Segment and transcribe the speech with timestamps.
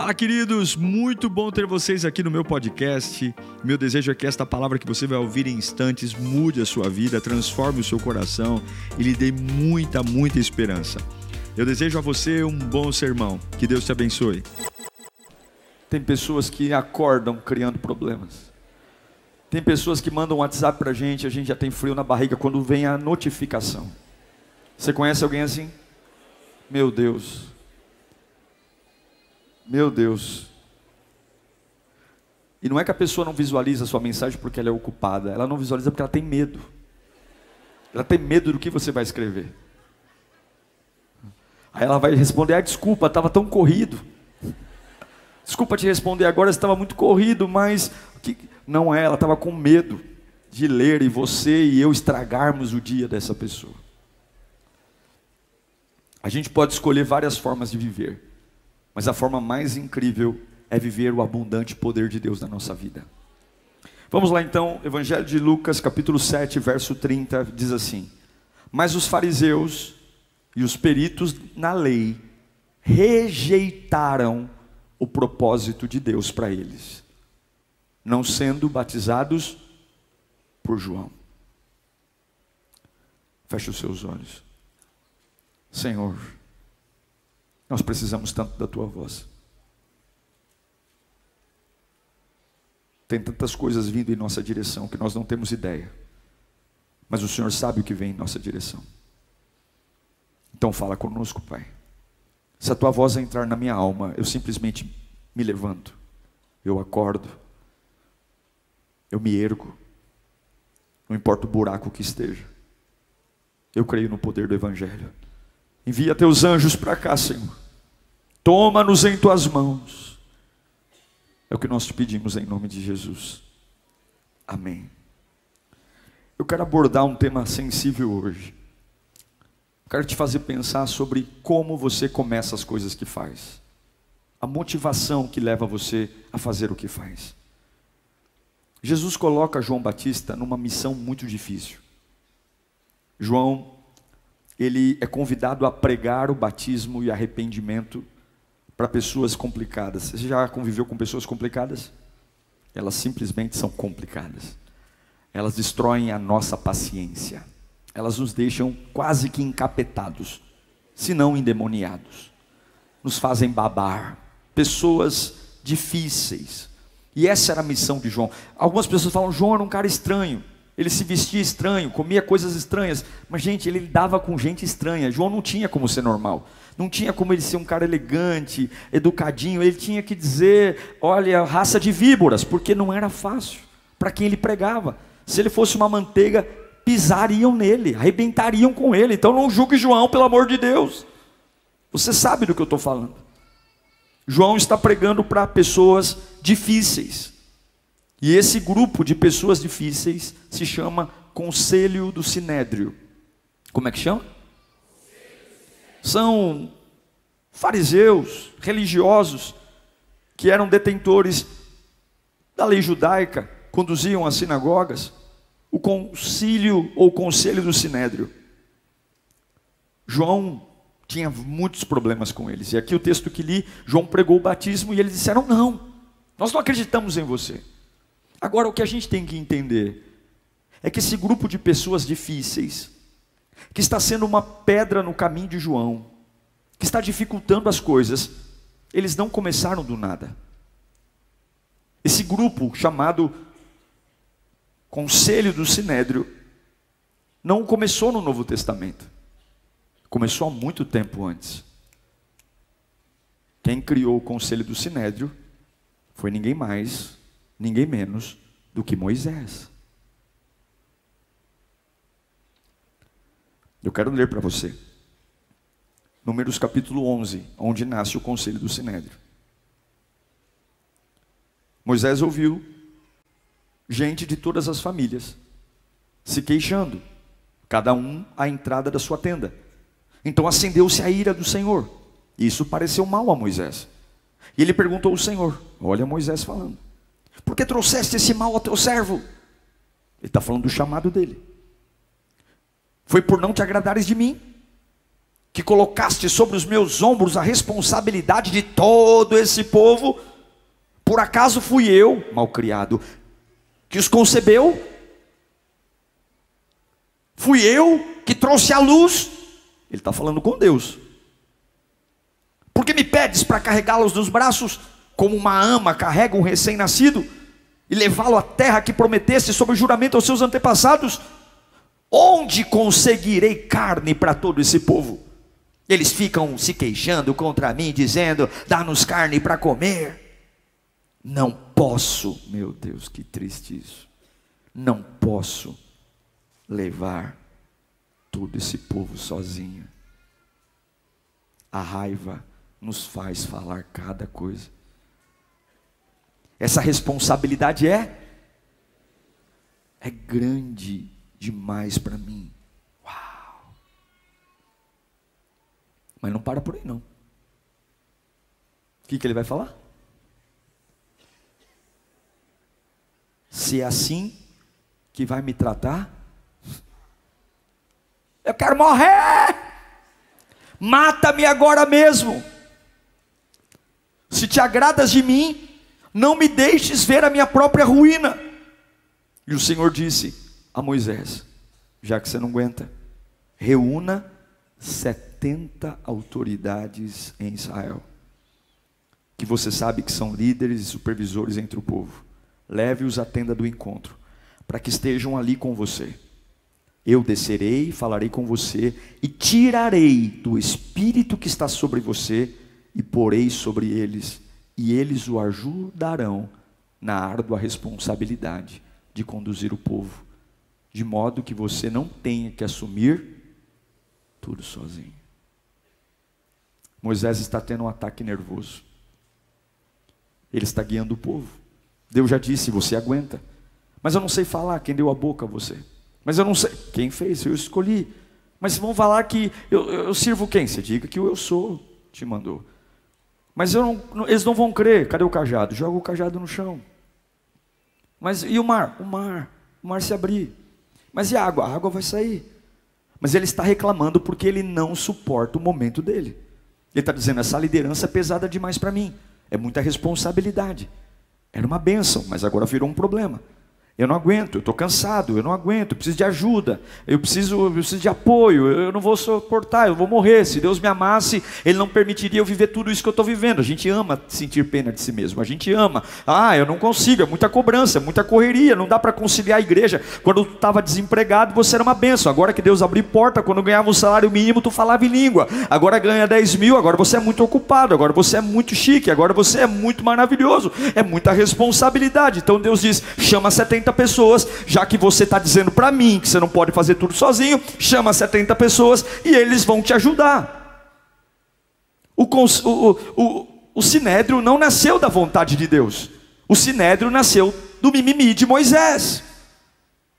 [0.00, 0.76] Fala, queridos!
[0.76, 3.34] Muito bom ter vocês aqui no meu podcast.
[3.62, 6.88] Meu desejo é que esta palavra que você vai ouvir em instantes mude a sua
[6.88, 8.62] vida, transforme o seu coração
[8.98, 10.98] e lhe dê muita, muita esperança.
[11.54, 13.38] Eu desejo a você um bom sermão.
[13.58, 14.42] Que Deus te abençoe.
[15.90, 18.50] Tem pessoas que acordam criando problemas.
[19.50, 22.02] Tem pessoas que mandam um WhatsApp para a gente, a gente já tem frio na
[22.02, 23.92] barriga quando vem a notificação.
[24.78, 25.70] Você conhece alguém assim?
[26.70, 27.59] Meu Deus.
[29.70, 30.48] Meu Deus.
[32.60, 35.30] E não é que a pessoa não visualiza a sua mensagem porque ela é ocupada,
[35.30, 36.58] ela não visualiza porque ela tem medo.
[37.94, 39.46] Ela tem medo do que você vai escrever.
[41.72, 44.00] Aí ela vai responder: ah, desculpa, estava tão corrido.
[45.44, 47.92] Desculpa te responder agora, estava muito corrido, mas
[48.22, 48.36] que...
[48.66, 50.00] não é, ela estava com medo
[50.50, 53.74] de ler e você e eu estragarmos o dia dessa pessoa.
[56.20, 58.29] A gente pode escolher várias formas de viver,
[58.94, 63.04] mas a forma mais incrível é viver o abundante poder de Deus na nossa vida.
[64.10, 68.10] Vamos lá então, Evangelho de Lucas, capítulo 7, verso 30, diz assim:
[68.70, 69.94] Mas os fariseus
[70.56, 72.16] e os peritos na lei
[72.80, 74.50] rejeitaram
[74.98, 77.04] o propósito de Deus para eles,
[78.04, 79.56] não sendo batizados
[80.62, 81.10] por João.
[83.48, 84.42] Feche os seus olhos.
[85.70, 86.16] Senhor,
[87.70, 89.24] nós precisamos tanto da tua voz.
[93.06, 95.90] Tem tantas coisas vindo em nossa direção que nós não temos ideia.
[97.08, 98.82] Mas o Senhor sabe o que vem em nossa direção.
[100.52, 101.64] Então fala conosco, Pai.
[102.58, 104.84] Se a tua voz entrar na minha alma, eu simplesmente
[105.34, 105.96] me levanto,
[106.64, 107.28] eu acordo,
[109.10, 109.78] eu me ergo,
[111.08, 112.44] não importa o buraco que esteja,
[113.74, 115.10] eu creio no poder do Evangelho.
[115.86, 117.56] Envia teus anjos para cá, Senhor.
[118.42, 120.18] Toma-nos em tuas mãos.
[121.48, 123.42] É o que nós te pedimos em nome de Jesus.
[124.46, 124.90] Amém.
[126.38, 128.54] Eu quero abordar um tema sensível hoje.
[129.90, 133.60] Quero te fazer pensar sobre como você começa as coisas que faz.
[134.40, 137.34] A motivação que leva você a fazer o que faz.
[138.82, 141.78] Jesus coloca João Batista numa missão muito difícil.
[143.18, 143.74] João,
[144.60, 148.04] ele é convidado a pregar o batismo e arrependimento
[148.76, 150.04] para pessoas complicadas.
[150.04, 151.90] Você já conviveu com pessoas complicadas?
[152.74, 154.56] Elas simplesmente são complicadas.
[155.34, 157.44] Elas destroem a nossa paciência
[157.94, 160.40] elas nos deixam quase que encapetados,
[160.94, 162.30] se não endemoniados.
[163.02, 164.18] Nos fazem babar.
[164.54, 166.68] Pessoas difíceis.
[167.16, 168.30] E essa era a missão de João.
[168.56, 170.44] Algumas pessoas falam: João era um cara estranho.
[170.76, 173.04] Ele se vestia estranho, comia coisas estranhas.
[173.28, 175.10] Mas, gente, ele lidava com gente estranha.
[175.10, 176.48] João não tinha como ser normal.
[176.78, 179.62] Não tinha como ele ser um cara elegante, educadinho.
[179.62, 183.60] Ele tinha que dizer: olha, raça de víboras, porque não era fácil
[183.98, 184.96] para quem ele pregava.
[185.26, 186.46] Se ele fosse uma manteiga,
[186.84, 189.14] pisariam nele, arrebentariam com ele.
[189.14, 191.06] Então não julgue João, pelo amor de Deus.
[191.92, 193.14] Você sabe do que eu estou falando.
[194.26, 197.32] João está pregando para pessoas difíceis.
[198.20, 202.94] E esse grupo de pessoas difíceis se chama Conselho do Sinédrio.
[203.72, 204.24] Como é que chama?
[206.02, 206.72] São
[207.52, 209.54] fariseus, religiosos,
[210.36, 211.46] que eram detentores
[212.56, 215.12] da lei judaica, conduziam as sinagogas
[215.70, 218.30] o concílio ou conselho do sinédrio.
[220.06, 220.66] João
[221.06, 222.72] tinha muitos problemas com eles.
[222.72, 225.88] E aqui o texto que li, João pregou o batismo e eles disseram: "Não.
[226.36, 227.62] Nós não acreditamos em você".
[228.40, 230.06] Agora o que a gente tem que entender
[230.82, 232.90] é que esse grupo de pessoas difíceis,
[233.74, 236.10] que está sendo uma pedra no caminho de João,
[236.78, 238.30] que está dificultando as coisas,
[238.92, 240.34] eles não começaram do nada.
[242.02, 243.32] Esse grupo chamado
[244.88, 246.26] conselho do Sinédrio
[247.44, 249.08] não começou no Novo Testamento.
[250.08, 251.62] Começou há muito tempo antes.
[253.62, 255.30] Quem criou o conselho do Sinédrio
[256.14, 257.19] foi ninguém mais,
[257.60, 258.38] ninguém menos
[258.72, 259.70] do que Moisés.
[263.84, 264.74] Eu quero ler para você.
[266.24, 269.12] Números capítulo 11, onde nasce o conselho do Sinédrio.
[271.84, 272.64] Moisés ouviu
[273.88, 275.36] gente de todas as famílias,
[276.24, 277.02] se queixando,
[277.68, 279.52] cada um à entrada da sua tenda.
[280.24, 281.88] Então acendeu-se a ira do Senhor.
[282.38, 283.88] Isso pareceu mal a Moisés.
[284.56, 286.78] E ele perguntou ao Senhor: Olha Moisés falando,
[287.44, 289.16] por que trouxeste esse mal ao teu servo?
[290.18, 291.42] Ele está falando do chamado dele.
[293.06, 294.50] Foi por não te agradares de mim?
[295.52, 300.18] que colocaste sobre os meus ombros a responsabilidade de todo esse povo,
[301.04, 303.00] por acaso fui eu, malcriado,
[303.88, 304.80] que os concebeu?
[307.34, 309.30] Fui eu que trouxe a luz?
[309.90, 310.98] Ele está falando com Deus.
[312.72, 314.78] Por que me pedes para carregá-los nos braços,
[315.20, 317.22] como uma ama carrega um recém-nascido,
[317.90, 321.20] e levá-lo à terra que prometesse sob juramento aos seus antepassados?
[322.10, 325.20] Onde conseguirei carne para todo esse povo?
[325.86, 330.48] Eles ficam se queixando contra mim, dizendo: dá-nos carne para comer.
[331.22, 334.08] Não posso, meu Deus, que triste isso.
[334.74, 335.78] Não posso
[336.66, 337.36] levar
[338.30, 339.86] todo esse povo sozinho.
[341.70, 342.42] A raiva
[342.80, 344.79] nos faz falar cada coisa.
[346.60, 348.18] Essa responsabilidade é
[349.98, 352.52] é grande demais para mim.
[356.20, 356.96] Mas não para por aí não.
[356.96, 357.02] O
[359.08, 359.74] que, que ele vai falar?
[363.48, 364.38] Se é assim
[365.12, 366.10] que vai me tratar,
[368.44, 369.56] eu quero morrer.
[370.78, 372.42] Mata-me agora mesmo.
[374.28, 375.69] Se te agradas de mim,
[376.12, 378.38] não me deixes ver a minha própria ruína.
[379.46, 380.34] E o Senhor disse
[380.72, 381.44] a Moisés:
[382.02, 382.90] Já que você não aguenta,
[383.56, 384.24] reúna
[384.78, 388.02] sete 70 autoridades em Israel,
[389.38, 392.22] que você sabe que são líderes e supervisores entre o povo.
[392.68, 394.14] Leve-os à tenda do encontro,
[394.68, 396.14] para que estejam ali com você.
[397.06, 402.54] Eu descerei, falarei com você e tirarei do espírito que está sobre você
[402.94, 404.42] e porei sobre eles,
[404.82, 406.48] e eles o ajudarão
[406.98, 408.82] na árdua responsabilidade
[409.12, 410.24] de conduzir o povo,
[410.90, 413.42] de modo que você não tenha que assumir
[414.40, 415.12] tudo sozinho.
[417.02, 418.82] Moisés está tendo um ataque nervoso.
[420.50, 421.46] Ele está guiando o povo.
[422.10, 423.38] Deus já disse: você aguenta.
[424.02, 425.76] Mas eu não sei falar quem deu a boca a você.
[426.24, 428.10] Mas eu não sei quem fez, eu escolhi.
[428.58, 430.66] Mas vão falar que eu, eu sirvo quem?
[430.66, 432.64] Você diga que o eu sou te mandou.
[433.60, 435.06] Mas não, eles não vão crer.
[435.06, 435.74] Cadê o cajado?
[435.74, 436.80] Joga o cajado no chão.
[438.18, 438.96] Mas e o mar?
[438.98, 439.50] O mar.
[439.82, 440.56] O mar se abrir.
[441.12, 441.66] Mas e a água?
[441.66, 442.42] A água vai sair.
[443.20, 446.38] Mas ele está reclamando porque ele não suporta o momento dele.
[446.94, 449.14] Ele está dizendo: essa liderança é pesada demais para mim,
[449.50, 450.88] é muita responsabilidade.
[451.52, 453.42] Era uma bênção, mas agora virou um problema.
[453.98, 457.66] Eu não aguento, eu estou cansado, eu não aguento, eu preciso de ajuda, eu preciso,
[457.66, 460.46] eu preciso de apoio, eu não vou suportar, eu vou morrer.
[460.46, 463.60] Se Deus me amasse, Ele não permitiria eu viver tudo isso que eu estou vivendo.
[463.60, 466.02] A gente ama sentir pena de si mesmo, a gente ama.
[466.26, 469.62] Ah, eu não consigo, é muita cobrança, é muita correria, não dá para conciliar a
[469.62, 470.00] igreja.
[470.22, 472.32] Quando tu estava desempregado, você era uma benção.
[472.32, 475.46] Agora que Deus abriu porta, quando ganhava um salário mínimo, tu falava em língua.
[475.68, 479.34] Agora ganha 10 mil, agora você é muito ocupado, agora você é muito chique, agora
[479.34, 480.72] você é muito maravilhoso.
[480.94, 482.38] É muita responsabilidade.
[482.38, 486.28] Então Deus diz: chama 70 70 pessoas, já que você está dizendo para mim que
[486.28, 490.58] você não pode fazer tudo sozinho, chama 70 pessoas e eles vão te ajudar.
[492.16, 496.10] O, o, o, o sinédrio não nasceu da vontade de Deus,
[496.46, 499.22] o sinédrio nasceu do mimimi de Moisés.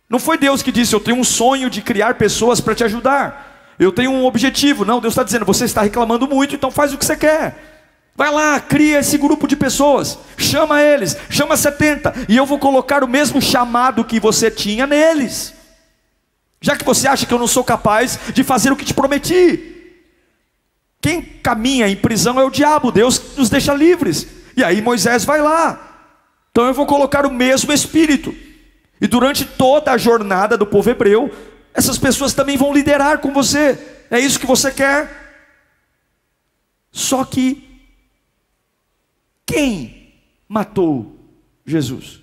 [0.09, 3.75] Não foi Deus que disse: Eu tenho um sonho de criar pessoas para te ajudar.
[3.79, 4.83] Eu tenho um objetivo.
[4.83, 7.80] Não, Deus está dizendo: Você está reclamando muito, então faz o que você quer.
[8.15, 13.03] Vai lá, cria esse grupo de pessoas, chama eles, chama 70, e eu vou colocar
[13.03, 15.53] o mesmo chamado que você tinha neles.
[16.59, 19.71] Já que você acha que eu não sou capaz de fazer o que te prometi.
[21.01, 24.27] Quem caminha em prisão é o diabo, Deus nos deixa livres.
[24.55, 26.07] E aí Moisés vai lá.
[26.51, 28.35] Então eu vou colocar o mesmo espírito.
[28.99, 31.33] E durante toda a jornada do povo hebreu,
[31.73, 33.79] essas pessoas também vão liderar com você.
[34.11, 35.09] É isso que você quer?
[36.91, 37.70] Só que
[39.51, 40.13] quem
[40.47, 41.19] matou
[41.65, 42.21] Jesus?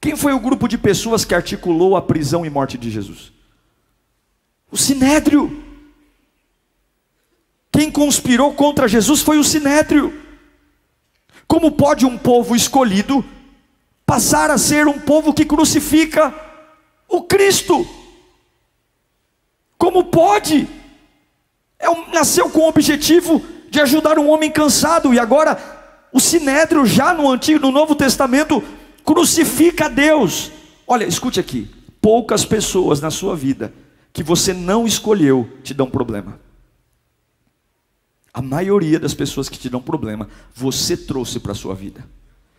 [0.00, 3.32] Quem foi o grupo de pessoas que articulou a prisão e morte de Jesus?
[4.70, 5.62] O sinédrio.
[7.70, 10.12] Quem conspirou contra Jesus foi o sinédrio.
[11.46, 13.24] Como pode um povo escolhido
[14.04, 16.34] passar a ser um povo que crucifica
[17.08, 17.86] o Cristo?
[19.78, 20.68] Como pode?
[21.78, 25.56] É um, nasceu com o objetivo de ajudar um homem cansado, e agora
[26.12, 28.62] o Sinédrio, já no Antigo, no Novo Testamento,
[29.04, 30.50] crucifica Deus.
[30.86, 33.72] Olha, escute aqui: poucas pessoas na sua vida
[34.12, 36.38] que você não escolheu te dão problema.
[38.32, 42.04] A maioria das pessoas que te dão problema, você trouxe para a sua vida.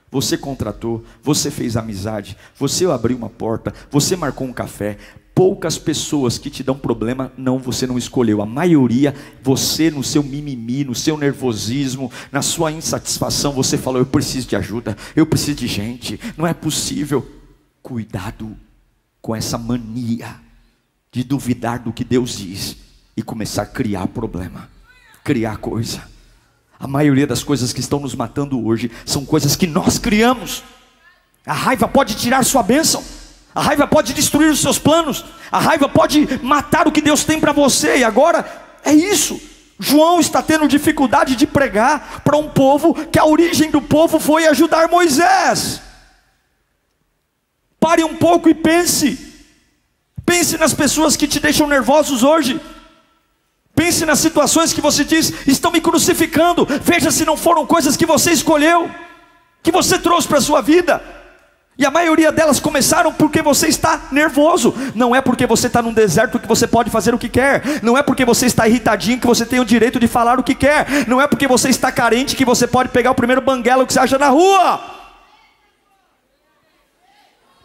[0.09, 4.97] Você contratou, você fez amizade, você abriu uma porta, você marcou um café.
[5.41, 8.43] Poucas pessoas que te dão problema, não, você não escolheu.
[8.43, 14.05] A maioria, você no seu mimimi, no seu nervosismo, na sua insatisfação, você falou: eu
[14.05, 17.27] preciso de ajuda, eu preciso de gente, não é possível.
[17.81, 18.55] Cuidado
[19.19, 20.35] com essa mania
[21.11, 22.77] de duvidar do que Deus diz
[23.17, 24.69] e começar a criar problema,
[25.23, 26.03] criar coisa.
[26.79, 30.61] A maioria das coisas que estão nos matando hoje são coisas que nós criamos.
[31.43, 33.03] A raiva pode tirar sua bênção.
[33.53, 35.25] A raiva pode destruir os seus planos.
[35.51, 37.97] A raiva pode matar o que Deus tem para você.
[37.97, 38.45] E agora
[38.83, 39.39] é isso.
[39.79, 44.45] João está tendo dificuldade de pregar para um povo que a origem do povo foi
[44.47, 45.81] ajudar Moisés.
[47.79, 49.31] Pare um pouco e pense.
[50.23, 52.61] Pense nas pessoas que te deixam nervosos hoje.
[53.75, 56.67] Pense nas situações que você diz, estão me crucificando.
[56.83, 58.89] Veja se não foram coisas que você escolheu,
[59.63, 61.01] que você trouxe para a sua vida.
[61.77, 64.73] E a maioria delas começaram porque você está nervoso.
[64.93, 67.81] Não é porque você está num deserto que você pode fazer o que quer.
[67.81, 70.53] Não é porque você está irritadinho que você tem o direito de falar o que
[70.53, 71.07] quer.
[71.07, 73.99] Não é porque você está carente que você pode pegar o primeiro banguelo que você
[73.99, 75.00] acha na rua.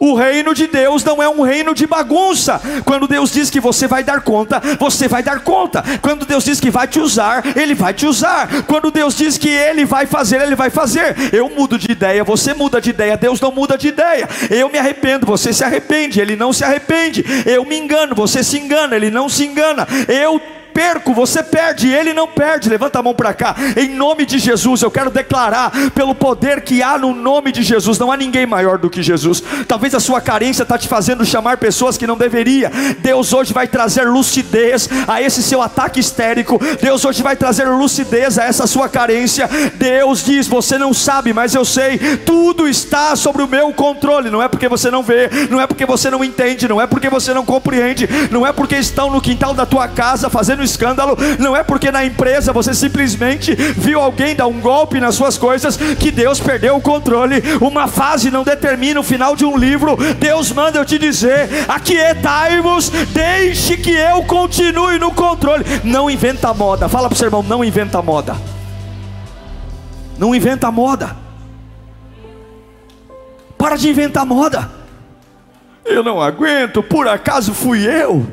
[0.07, 2.61] O reino de Deus não é um reino de bagunça.
[2.85, 5.83] Quando Deus diz que você vai dar conta, você vai dar conta.
[6.01, 8.63] Quando Deus diz que vai te usar, Ele vai te usar.
[8.69, 11.17] Quando Deus diz que Ele vai fazer, Ele vai fazer.
[11.33, 14.29] Eu mudo de ideia, você muda de ideia, Deus não muda de ideia.
[14.49, 17.25] Eu me arrependo, você se arrepende, Ele não se arrepende.
[17.45, 19.89] Eu me engano, você se engana, Ele não se engana.
[20.07, 20.41] Eu
[20.77, 22.69] perco, você perde, ele não perde.
[22.69, 24.83] Levanta a mão para cá, em nome de Jesus.
[24.83, 28.77] Eu quero declarar, pelo poder que há no nome de Jesus, não há ninguém maior
[28.77, 29.43] do que Jesus.
[29.67, 32.71] Talvez a sua carência está te fazendo chamar pessoas que não deveria.
[32.99, 36.61] Deus hoje vai trazer lucidez a esse seu ataque histérico.
[36.83, 39.49] Deus hoje vai trazer lucidez a essa sua carência.
[39.77, 44.29] Deus diz: Você não sabe, mas eu sei, tudo está sobre o meu controle.
[44.29, 47.09] Não é porque você não vê, não é porque você não entende, não é porque
[47.09, 51.57] você não compreende, não é porque estão no quintal da tua casa fazendo escândalo, não
[51.57, 56.11] é porque na empresa você simplesmente viu alguém dar um golpe nas suas coisas que
[56.11, 57.43] Deus perdeu o controle.
[57.61, 59.97] Uma fase não determina o final de um livro.
[60.19, 65.65] Deus manda eu te dizer: aquietai-vos, deixe que eu continue no controle.
[65.83, 66.89] Não inventa moda.
[66.89, 68.37] Fala para o seu irmão: não inventa moda.
[70.19, 71.17] Não inventa moda.
[73.59, 74.71] Para de inventar moda.
[75.85, 78.27] Eu não aguento, por acaso fui eu?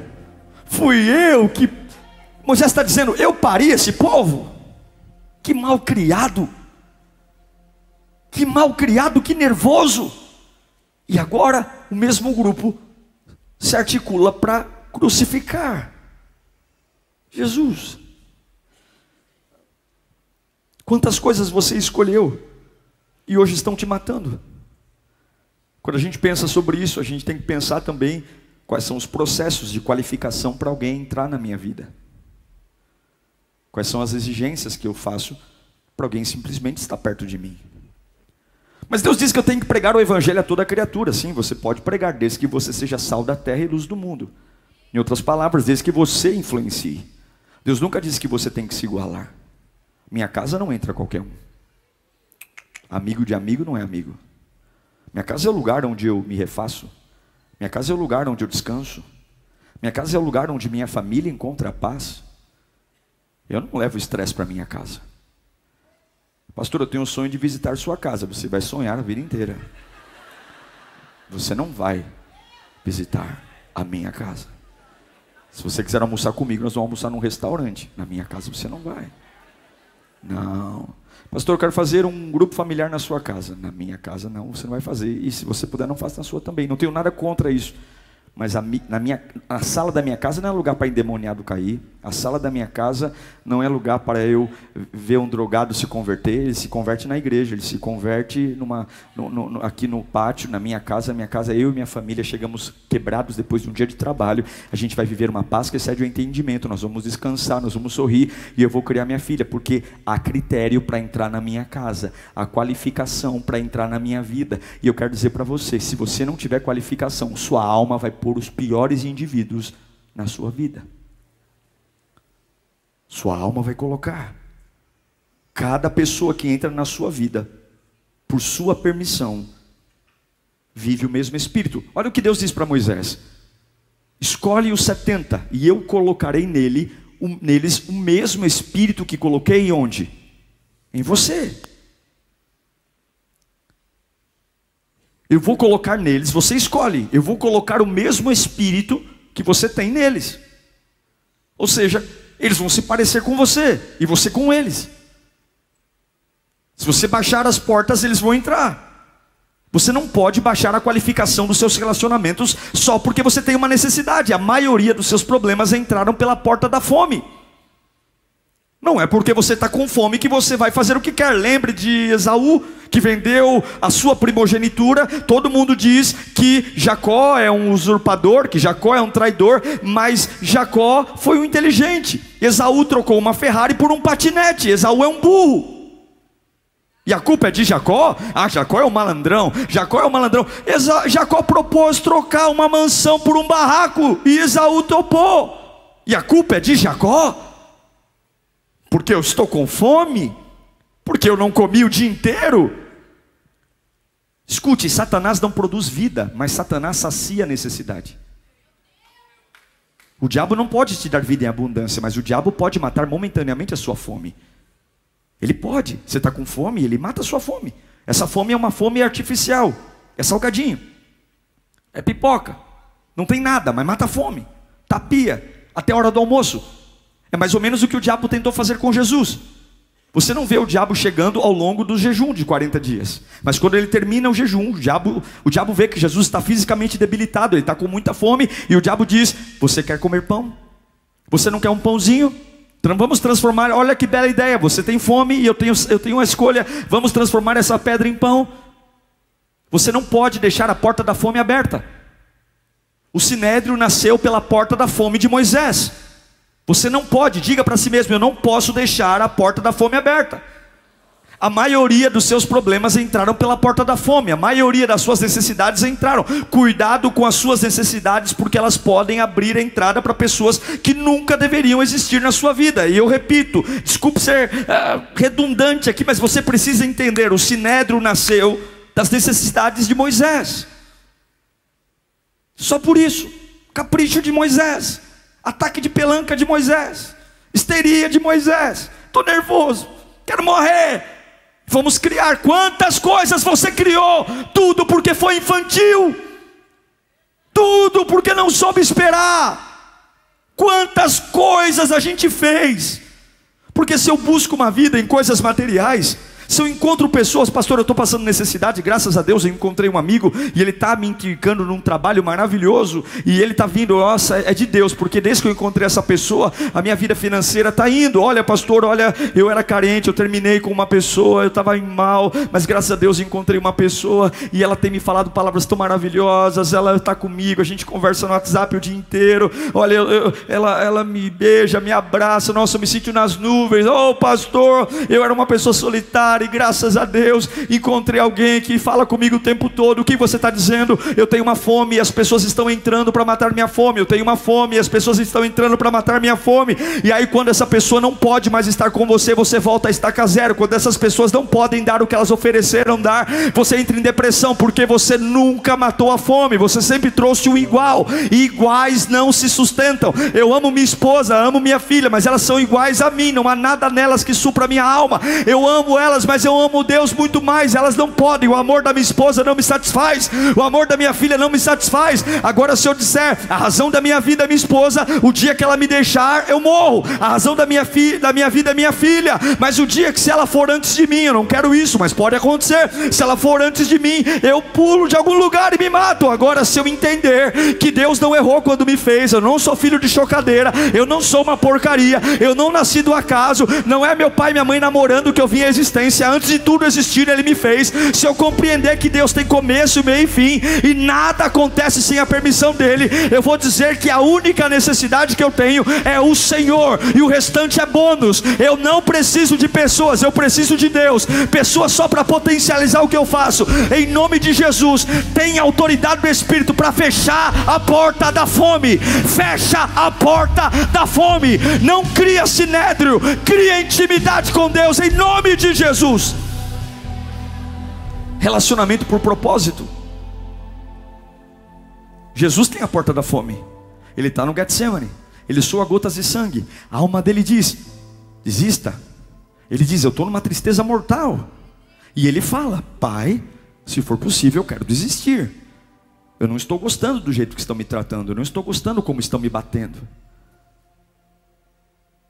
[0.65, 1.67] Fui eu que
[2.45, 4.51] Moisés está dizendo: Eu pari esse povo.
[5.41, 6.49] Que mal criado.
[8.31, 10.11] Que mal criado, que nervoso.
[11.07, 12.77] E agora o mesmo grupo
[13.59, 15.93] se articula para crucificar
[17.29, 17.97] Jesus.
[20.85, 22.41] Quantas coisas você escolheu
[23.27, 24.39] e hoje estão te matando?
[25.81, 28.23] Quando a gente pensa sobre isso, a gente tem que pensar também
[28.65, 31.93] quais são os processos de qualificação para alguém entrar na minha vida.
[33.73, 35.35] Quais são as exigências que eu faço
[35.97, 37.57] para alguém simplesmente estar perto de mim?
[38.87, 41.11] Mas Deus diz que eu tenho que pregar o evangelho a toda criatura.
[41.11, 44.29] Sim, você pode pregar, desde que você seja sal da terra e luz do mundo.
[44.93, 47.03] Em outras palavras, desde que você influencie.
[47.65, 49.33] Deus nunca disse que você tem que se igualar.
[50.11, 51.31] Minha casa não entra qualquer um.
[52.87, 54.15] Amigo de amigo não é amigo.
[55.11, 56.87] Minha casa é o lugar onde eu me refaço.
[57.59, 59.03] Minha casa é o lugar onde eu descanso.
[59.81, 62.21] Minha casa é o lugar onde minha família encontra a paz.
[63.49, 65.01] Eu não levo estresse para minha casa.
[66.55, 68.25] Pastor, eu tenho um sonho de visitar sua casa.
[68.25, 69.57] Você vai sonhar a vida inteira.
[71.29, 72.05] Você não vai
[72.85, 73.41] visitar
[73.73, 74.47] a minha casa.
[75.51, 77.91] Se você quiser almoçar comigo, nós vamos almoçar num restaurante.
[77.97, 79.11] Na minha casa você não vai.
[80.21, 80.89] Não.
[81.29, 83.55] Pastor, eu quero fazer um grupo familiar na sua casa.
[83.55, 85.09] Na minha casa não, você não vai fazer.
[85.09, 86.67] E se você puder, não faça na sua também.
[86.67, 87.73] Não tenho nada contra isso.
[88.35, 91.79] Mas a, na minha, a sala da minha casa não é lugar para endemoniado cair.
[92.01, 93.13] A sala da minha casa
[93.45, 94.49] não é lugar para eu
[94.91, 96.41] ver um drogado se converter.
[96.41, 100.59] Ele se converte na igreja, ele se converte numa, no, no, aqui no pátio, na
[100.59, 101.13] minha casa.
[101.13, 104.43] Minha casa, eu e minha família chegamos quebrados depois de um dia de trabalho.
[104.71, 106.67] A gente vai viver uma paz que excede o entendimento.
[106.67, 110.81] Nós vamos descansar, nós vamos sorrir e eu vou criar minha filha, porque há critério
[110.81, 114.59] para entrar na minha casa, há qualificação para entrar na minha vida.
[114.81, 118.37] E eu quero dizer para você: se você não tiver qualificação, sua alma vai por
[118.37, 119.73] os piores indivíduos
[120.15, 120.87] na sua vida.
[123.05, 124.33] Sua alma vai colocar.
[125.53, 127.51] Cada pessoa que entra na sua vida,
[128.25, 129.45] por sua permissão,
[130.73, 131.83] vive o mesmo espírito.
[131.93, 133.19] Olha o que Deus diz para Moisés:
[134.21, 140.09] Escolhe os setenta, e eu colocarei nele, um, neles o mesmo espírito que coloquei onde?
[140.93, 141.61] Em você.
[145.33, 149.89] Eu vou colocar neles, você escolhe, eu vou colocar o mesmo espírito que você tem
[149.89, 150.37] neles.
[151.57, 152.07] Ou seja,
[152.39, 154.87] eles vão se parecer com você e você com eles.
[156.75, 159.17] Se você baixar as portas, eles vão entrar.
[159.71, 164.33] Você não pode baixar a qualificação dos seus relacionamentos só porque você tem uma necessidade.
[164.33, 167.23] A maioria dos seus problemas entraram pela porta da fome.
[168.79, 171.31] Não é porque você está com fome que você vai fazer o que quer.
[171.31, 172.63] Lembre de Esaú,
[172.93, 175.07] que vendeu a sua primogenitura.
[175.07, 181.03] Todo mundo diz que Jacó é um usurpador, que Jacó é um traidor, mas Jacó
[181.17, 182.23] foi um inteligente.
[182.39, 184.69] Esaú trocou uma Ferrari por um patinete.
[184.69, 185.73] Esaú é um burro.
[187.03, 188.15] E a culpa é de Jacó?
[188.31, 189.51] Ah, Jacó é um malandrão.
[189.67, 190.45] Jacó é um malandrão.
[190.63, 195.59] Esa Jacó propôs trocar uma mansão por um barraco e Esaú topou.
[196.05, 197.35] E a culpa é de Jacó?
[198.87, 200.31] Porque eu estou com fome?
[201.03, 202.82] Porque eu não comi o dia inteiro?
[204.47, 208.17] Escute, Satanás não produz vida, mas Satanás sacia a necessidade.
[210.19, 213.73] O diabo não pode te dar vida em abundância, mas o diabo pode matar momentaneamente
[213.73, 214.35] a sua fome.
[215.41, 215.99] Ele pode.
[216.05, 217.73] Você está com fome, ele mata a sua fome.
[218.07, 219.73] Essa fome é uma fome artificial.
[220.17, 220.79] É salgadinho.
[221.93, 222.55] É pipoca.
[223.15, 224.47] Não tem nada, mas mata a fome.
[224.87, 225.67] Tapia.
[225.75, 226.63] Até a hora do almoço.
[227.31, 229.39] É mais ou menos o que o diabo tentou fazer com Jesus.
[230.13, 233.21] Você não vê o diabo chegando ao longo do jejum de 40 dias.
[233.41, 236.99] Mas quando ele termina o jejum, o diabo, o diabo vê que Jesus está fisicamente
[236.99, 240.53] debilitado, ele está com muita fome, e o diabo diz: Você quer comer pão?
[241.31, 242.33] Você não quer um pãozinho?
[242.95, 246.23] Vamos transformar, olha que bela ideia, você tem fome e eu tenho, eu tenho uma
[246.23, 248.47] escolha, vamos transformar essa pedra em pão.
[249.71, 251.83] Você não pode deixar a porta da fome aberta.
[253.11, 256.02] O sinédrio nasceu pela porta da fome de Moisés.
[256.65, 259.97] Você não pode, diga para si mesmo: eu não posso deixar a porta da fome
[259.97, 260.41] aberta.
[261.43, 265.83] A maioria dos seus problemas entraram pela porta da fome, a maioria das suas necessidades
[265.83, 266.23] entraram.
[266.49, 271.35] Cuidado com as suas necessidades, porque elas podem abrir a entrada para pessoas que nunca
[271.35, 272.87] deveriam existir na sua vida.
[272.87, 278.61] E eu repito, desculpe ser uh, redundante aqui, mas você precisa entender: o sinédrio nasceu
[278.95, 280.65] das necessidades de Moisés.
[282.55, 283.29] Só por isso,
[283.73, 285.01] capricho de Moisés.
[285.43, 287.15] Ataque de pelanca de Moisés.
[287.53, 288.89] Histeria de Moisés.
[289.07, 289.89] Estou nervoso.
[290.25, 291.03] Quero morrer.
[291.67, 294.25] Vamos criar quantas coisas você criou?
[294.53, 296.15] Tudo porque foi infantil.
[297.53, 299.71] Tudo porque não soube esperar.
[300.55, 303.01] Quantas coisas a gente fez?
[303.73, 307.81] Porque se eu busco uma vida em coisas materiais, se eu encontro pessoas, pastor, eu
[307.81, 311.65] estou passando necessidade, graças a Deus eu encontrei um amigo e ele está me indicando
[311.65, 315.51] num trabalho maravilhoso e ele está vindo, nossa, é de Deus, porque desde que eu
[315.51, 318.21] encontrei essa pessoa, a minha vida financeira está indo.
[318.21, 322.65] Olha, pastor, olha, eu era carente, eu terminei com uma pessoa, eu estava mal, mas
[322.65, 326.95] graças a Deus encontrei uma pessoa e ela tem me falado palavras tão maravilhosas, ela
[326.95, 329.51] está comigo, a gente conversa no WhatsApp o dia inteiro.
[329.73, 333.85] Olha, eu, eu, ela, ela me beija, me abraça, nossa, eu me sinto nas nuvens.
[333.85, 339.05] Oh, pastor, eu era uma pessoa solitária e graças a Deus encontrei alguém que fala
[339.05, 339.99] comigo o tempo todo.
[339.99, 340.99] O que você está dizendo?
[341.15, 343.99] Eu tenho uma fome e as pessoas estão entrando para matar minha fome.
[343.99, 346.77] Eu tenho uma fome e as pessoas estão entrando para matar minha fome.
[347.03, 350.25] E aí, quando essa pessoa não pode mais estar com você, você volta a estaca
[350.27, 350.55] zero.
[350.55, 354.55] Quando essas pessoas não podem dar o que elas ofereceram dar, você entra em depressão
[354.55, 356.57] porque você nunca matou a fome.
[356.57, 358.05] Você sempre trouxe o igual.
[358.31, 360.13] E iguais não se sustentam.
[360.33, 363.31] Eu amo minha esposa, amo minha filha, mas elas são iguais a mim.
[363.31, 365.21] Não há nada nelas que supra minha alma.
[365.45, 367.75] Eu amo elas, mas mas eu amo Deus muito mais.
[367.75, 368.49] Elas não podem.
[368.49, 370.31] O amor da minha esposa não me satisfaz.
[370.55, 372.25] O amor da minha filha não me satisfaz.
[372.41, 375.63] Agora, se eu disser a razão da minha vida é minha esposa, o dia que
[375.63, 377.05] ela me deixar, eu morro.
[377.19, 379.39] A razão da minha, fi, da minha vida é minha filha.
[379.59, 382.13] Mas o dia que se ela for antes de mim, eu não quero isso, mas
[382.13, 382.89] pode acontecer.
[383.11, 386.29] Se ela for antes de mim, eu pulo de algum lugar e me mato.
[386.31, 389.99] Agora, se eu entender que Deus não errou quando me fez, eu não sou filho
[389.99, 394.31] de chocadeira, eu não sou uma porcaria, eu não nasci do acaso, não é meu
[394.31, 397.27] pai e minha mãe namorando que eu vim à existência existência, antes de tudo existir,
[397.27, 397.91] Ele me fez.
[398.13, 402.25] Se eu compreender que Deus tem começo, meio e fim, e nada acontece sem a
[402.25, 406.99] permissão dEle, eu vou dizer que a única necessidade que eu tenho é o Senhor,
[407.15, 408.43] e o restante é bônus.
[408.59, 411.25] Eu não preciso de pessoas, eu preciso de Deus.
[411.49, 413.65] Pessoas só para potencializar o que eu faço.
[413.95, 418.97] Em nome de Jesus, tem autoridade do Espírito para fechar a porta da fome.
[418.97, 421.59] Fecha a porta da fome.
[421.81, 426.02] Não cria sinédrio, cria intimidade com Deus em nome de Jesus.
[426.03, 426.35] Jesus.
[428.37, 429.87] Relacionamento por propósito.
[432.35, 433.57] Jesus tem a porta da fome.
[434.17, 435.09] Ele está no Getsemane.
[435.47, 436.65] Ele soa gotas de sangue.
[436.91, 437.77] A alma dele diz:
[438.43, 438.99] desista.
[439.71, 441.49] Ele diz: Eu estou numa tristeza mortal.
[442.13, 443.41] E ele fala: Pai,
[443.85, 445.51] se for possível, eu quero desistir.
[446.37, 449.21] Eu não estou gostando do jeito que estão me tratando, eu não estou gostando como
[449.21, 450.05] estão me batendo.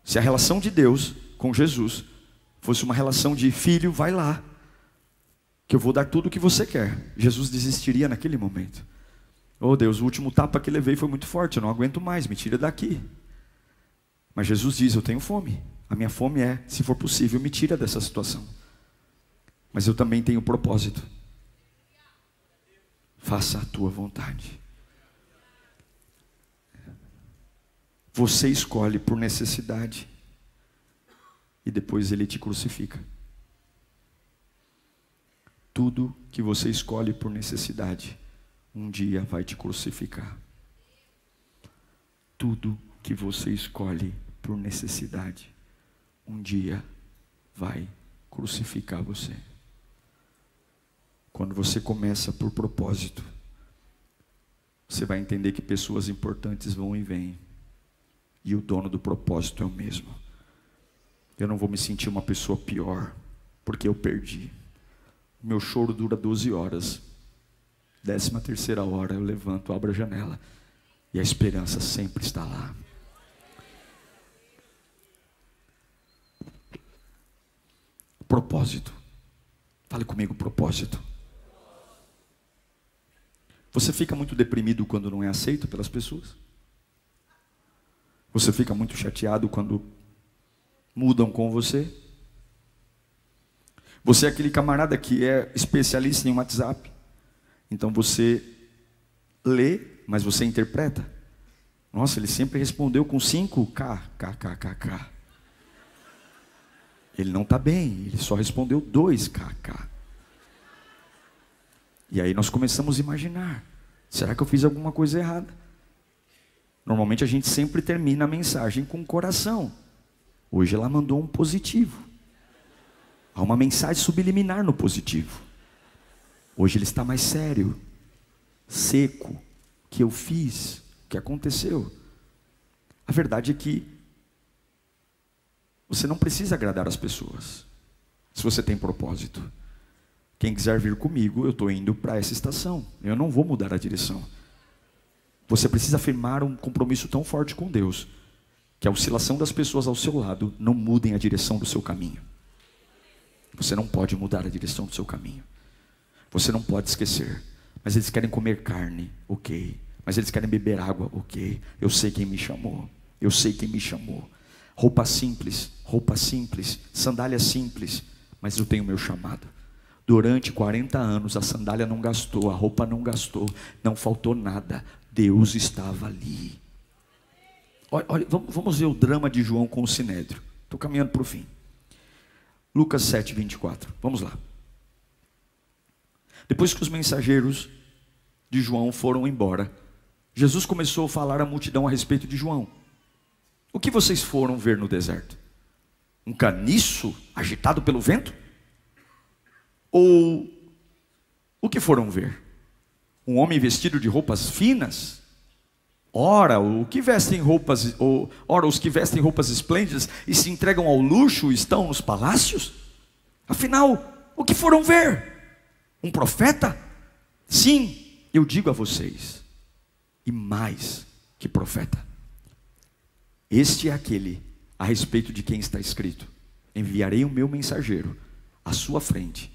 [0.04, 2.06] Se a relação de Deus com Jesus
[2.64, 4.42] fosse uma relação de filho, vai lá,
[5.68, 6.98] que eu vou dar tudo o que você quer.
[7.18, 8.86] Jesus desistiria naquele momento.
[9.60, 12.38] Oh Deus, o último tapa que levei foi muito forte, eu não aguento mais, me
[12.38, 13.02] tira daqui.
[14.34, 15.62] Mas Jesus diz: Eu tenho fome.
[15.90, 18.48] A minha fome é, se for possível, me tira dessa situação.
[19.74, 21.06] Mas eu também tenho propósito.
[23.18, 24.58] Faça a tua vontade.
[28.14, 30.08] Você escolhe por necessidade
[31.66, 33.04] e depois ele te crucifica.
[35.74, 38.18] Tudo que você escolhe por necessidade,
[38.76, 40.38] um dia vai te crucificar.
[42.38, 45.54] Tudo que você escolhe por necessidade,
[46.28, 46.84] um dia
[47.56, 47.88] vai
[48.30, 49.36] crucificar você.
[51.32, 53.24] Quando você começa por propósito,
[54.88, 57.40] você vai entender que pessoas importantes vão e vêm,
[58.46, 60.23] e o dono do propósito é o mesmo.
[61.44, 63.14] Eu não vou me sentir uma pessoa pior,
[63.66, 64.50] porque eu perdi.
[65.44, 67.02] Meu choro dura 12 horas.
[68.02, 70.40] Décima terceira hora eu levanto, abro a janela,
[71.14, 72.74] e a esperança sempre está lá.
[78.26, 78.94] Propósito.
[79.90, 80.98] Fale comigo, propósito.
[83.74, 86.38] Você fica muito deprimido quando não é aceito pelas pessoas?
[88.32, 90.02] Você fica muito chateado quando
[90.96, 91.92] mudam com você?
[94.04, 96.92] Você é aquele camarada que é especialista em WhatsApp.
[97.72, 98.44] Então você
[99.46, 101.06] lê, mas você interpreta.
[101.92, 105.10] Nossa, ele sempre respondeu com 5 K, K, K, K, K.
[107.18, 109.88] Ele não está bem, ele só respondeu dois KK.
[112.12, 113.64] E aí nós começamos a imaginar:
[114.10, 115.54] será que eu fiz alguma coisa errada?
[116.86, 119.72] Normalmente a gente sempre termina a mensagem com o coração.
[120.56, 122.08] Hoje ela mandou um positivo.
[123.34, 125.42] Há uma mensagem subliminar no positivo.
[126.56, 127.76] Hoje ele está mais sério,
[128.68, 129.30] seco.
[129.32, 129.42] O
[129.90, 130.78] que eu fiz?
[131.06, 131.92] O que aconteceu?
[133.08, 133.84] A verdade é que
[135.90, 137.66] você não precisa agradar as pessoas.
[138.32, 139.52] Se você tem propósito.
[140.38, 142.86] Quem quiser vir comigo, eu estou indo para essa estação.
[143.02, 144.24] Eu não vou mudar a direção.
[145.48, 148.08] Você precisa afirmar um compromisso tão forte com Deus
[148.84, 152.22] que a oscilação das pessoas ao seu lado não mudem a direção do seu caminho.
[153.54, 155.42] Você não pode mudar a direção do seu caminho.
[156.30, 157.42] Você não pode esquecer.
[157.82, 159.80] Mas eles querem comer carne, ok.
[160.06, 161.62] Mas eles querem beber água, ok.
[161.80, 162.90] Eu sei quem me chamou.
[163.22, 164.30] Eu sei quem me chamou.
[164.76, 168.04] Roupa simples, roupa simples, sandália simples,
[168.42, 169.48] mas eu tenho meu chamado.
[170.06, 173.50] Durante 40 anos a sandália não gastou, a roupa não gastou,
[173.82, 174.84] não faltou nada.
[175.10, 176.63] Deus estava ali.
[177.94, 180.42] Olha, olha vamos ver o drama de João com o Sinédrio.
[180.64, 181.46] Estou caminhando para o fim.
[182.74, 183.94] Lucas 7, 24.
[184.02, 184.36] Vamos lá.
[186.50, 187.70] Depois que os mensageiros
[188.50, 189.72] de João foram embora,
[190.34, 192.68] Jesus começou a falar à multidão a respeito de João.
[193.72, 195.38] O que vocês foram ver no deserto?
[196.26, 198.34] Um caniço agitado pelo vento?
[199.92, 200.50] Ou
[201.62, 202.42] o que foram ver?
[203.28, 205.23] Um homem vestido de roupas finas?
[206.16, 210.86] Ora, o que vestem roupas, ou, ora, os que vestem roupas esplêndidas e se entregam
[210.86, 212.72] ao luxo estão nos palácios?
[213.48, 215.34] Afinal, o que foram ver?
[216.04, 216.78] Um profeta?
[217.48, 217.98] Sim,
[218.32, 219.44] eu digo a vocês,
[220.24, 221.08] e mais
[221.40, 221.98] que profeta.
[223.50, 224.40] Este é aquele
[224.78, 226.28] a respeito de quem está escrito:
[226.76, 228.16] Enviarei o meu mensageiro
[228.64, 229.52] à sua frente,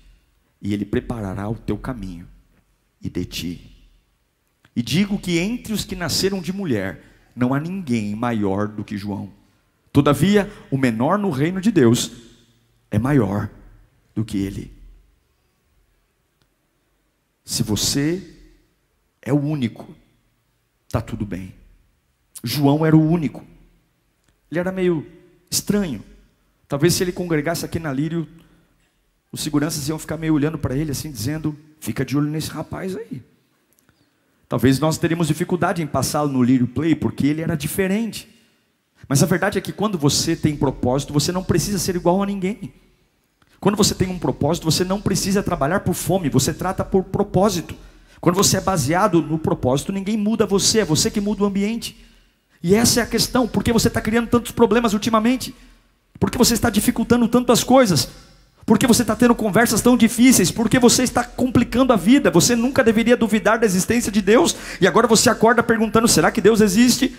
[0.60, 2.26] e ele preparará o teu caminho
[3.00, 3.77] e de ti.
[4.78, 7.02] E digo que entre os que nasceram de mulher,
[7.34, 9.28] não há ninguém maior do que João.
[9.92, 12.12] Todavia, o menor no reino de Deus
[12.88, 13.50] é maior
[14.14, 14.72] do que ele.
[17.44, 18.22] Se você
[19.20, 19.92] é o único,
[20.86, 21.52] está tudo bem.
[22.44, 23.44] João era o único.
[24.48, 25.04] Ele era meio
[25.50, 26.04] estranho.
[26.68, 28.28] Talvez se ele congregasse aqui na Lírio,
[29.32, 32.94] os seguranças iam ficar meio olhando para ele assim, dizendo: fica de olho nesse rapaz
[32.94, 33.24] aí.
[34.48, 38.28] Talvez nós teríamos dificuldade em passá-lo no Lírio Play, porque ele era diferente.
[39.06, 42.26] Mas a verdade é que quando você tem propósito, você não precisa ser igual a
[42.26, 42.72] ninguém.
[43.60, 47.74] Quando você tem um propósito, você não precisa trabalhar por fome, você trata por propósito.
[48.20, 52.04] Quando você é baseado no propósito, ninguém muda você, é você que muda o ambiente.
[52.62, 55.54] E essa é a questão, por que você está criando tantos problemas ultimamente?
[56.18, 58.08] Por que você está dificultando tanto as coisas?
[58.68, 60.50] Porque você está tendo conversas tão difíceis?
[60.50, 62.30] Porque você está complicando a vida?
[62.30, 66.38] Você nunca deveria duvidar da existência de Deus e agora você acorda perguntando: será que
[66.38, 67.16] Deus existe?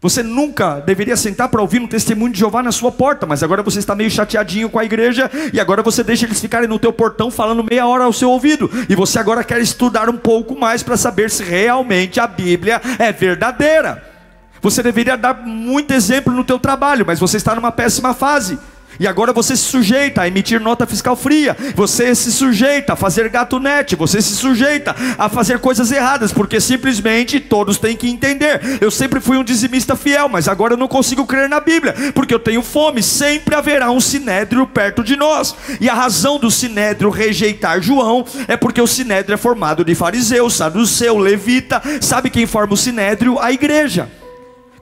[0.00, 3.64] Você nunca deveria sentar para ouvir um testemunho de Jeová na sua porta, mas agora
[3.64, 6.92] você está meio chateadinho com a igreja e agora você deixa eles ficarem no teu
[6.92, 8.70] portão falando meia hora ao seu ouvido.
[8.88, 13.10] E você agora quer estudar um pouco mais para saber se realmente a Bíblia é
[13.10, 14.04] verdadeira.
[14.62, 18.56] Você deveria dar muito exemplo no teu trabalho, mas você está numa péssima fase.
[18.98, 23.28] E agora você se sujeita a emitir nota fiscal fria, você se sujeita a fazer
[23.28, 28.60] gato net, você se sujeita a fazer coisas erradas, porque simplesmente todos têm que entender.
[28.80, 32.34] Eu sempre fui um dizimista fiel, mas agora eu não consigo crer na Bíblia, porque
[32.34, 33.02] eu tenho fome.
[33.02, 35.54] Sempre haverá um sinédrio perto de nós.
[35.80, 40.54] E a razão do sinédrio rejeitar João é porque o sinédrio é formado de fariseus,
[40.54, 41.82] saduceu, levita.
[42.00, 43.38] Sabe quem forma o sinédrio?
[43.38, 44.08] A igreja.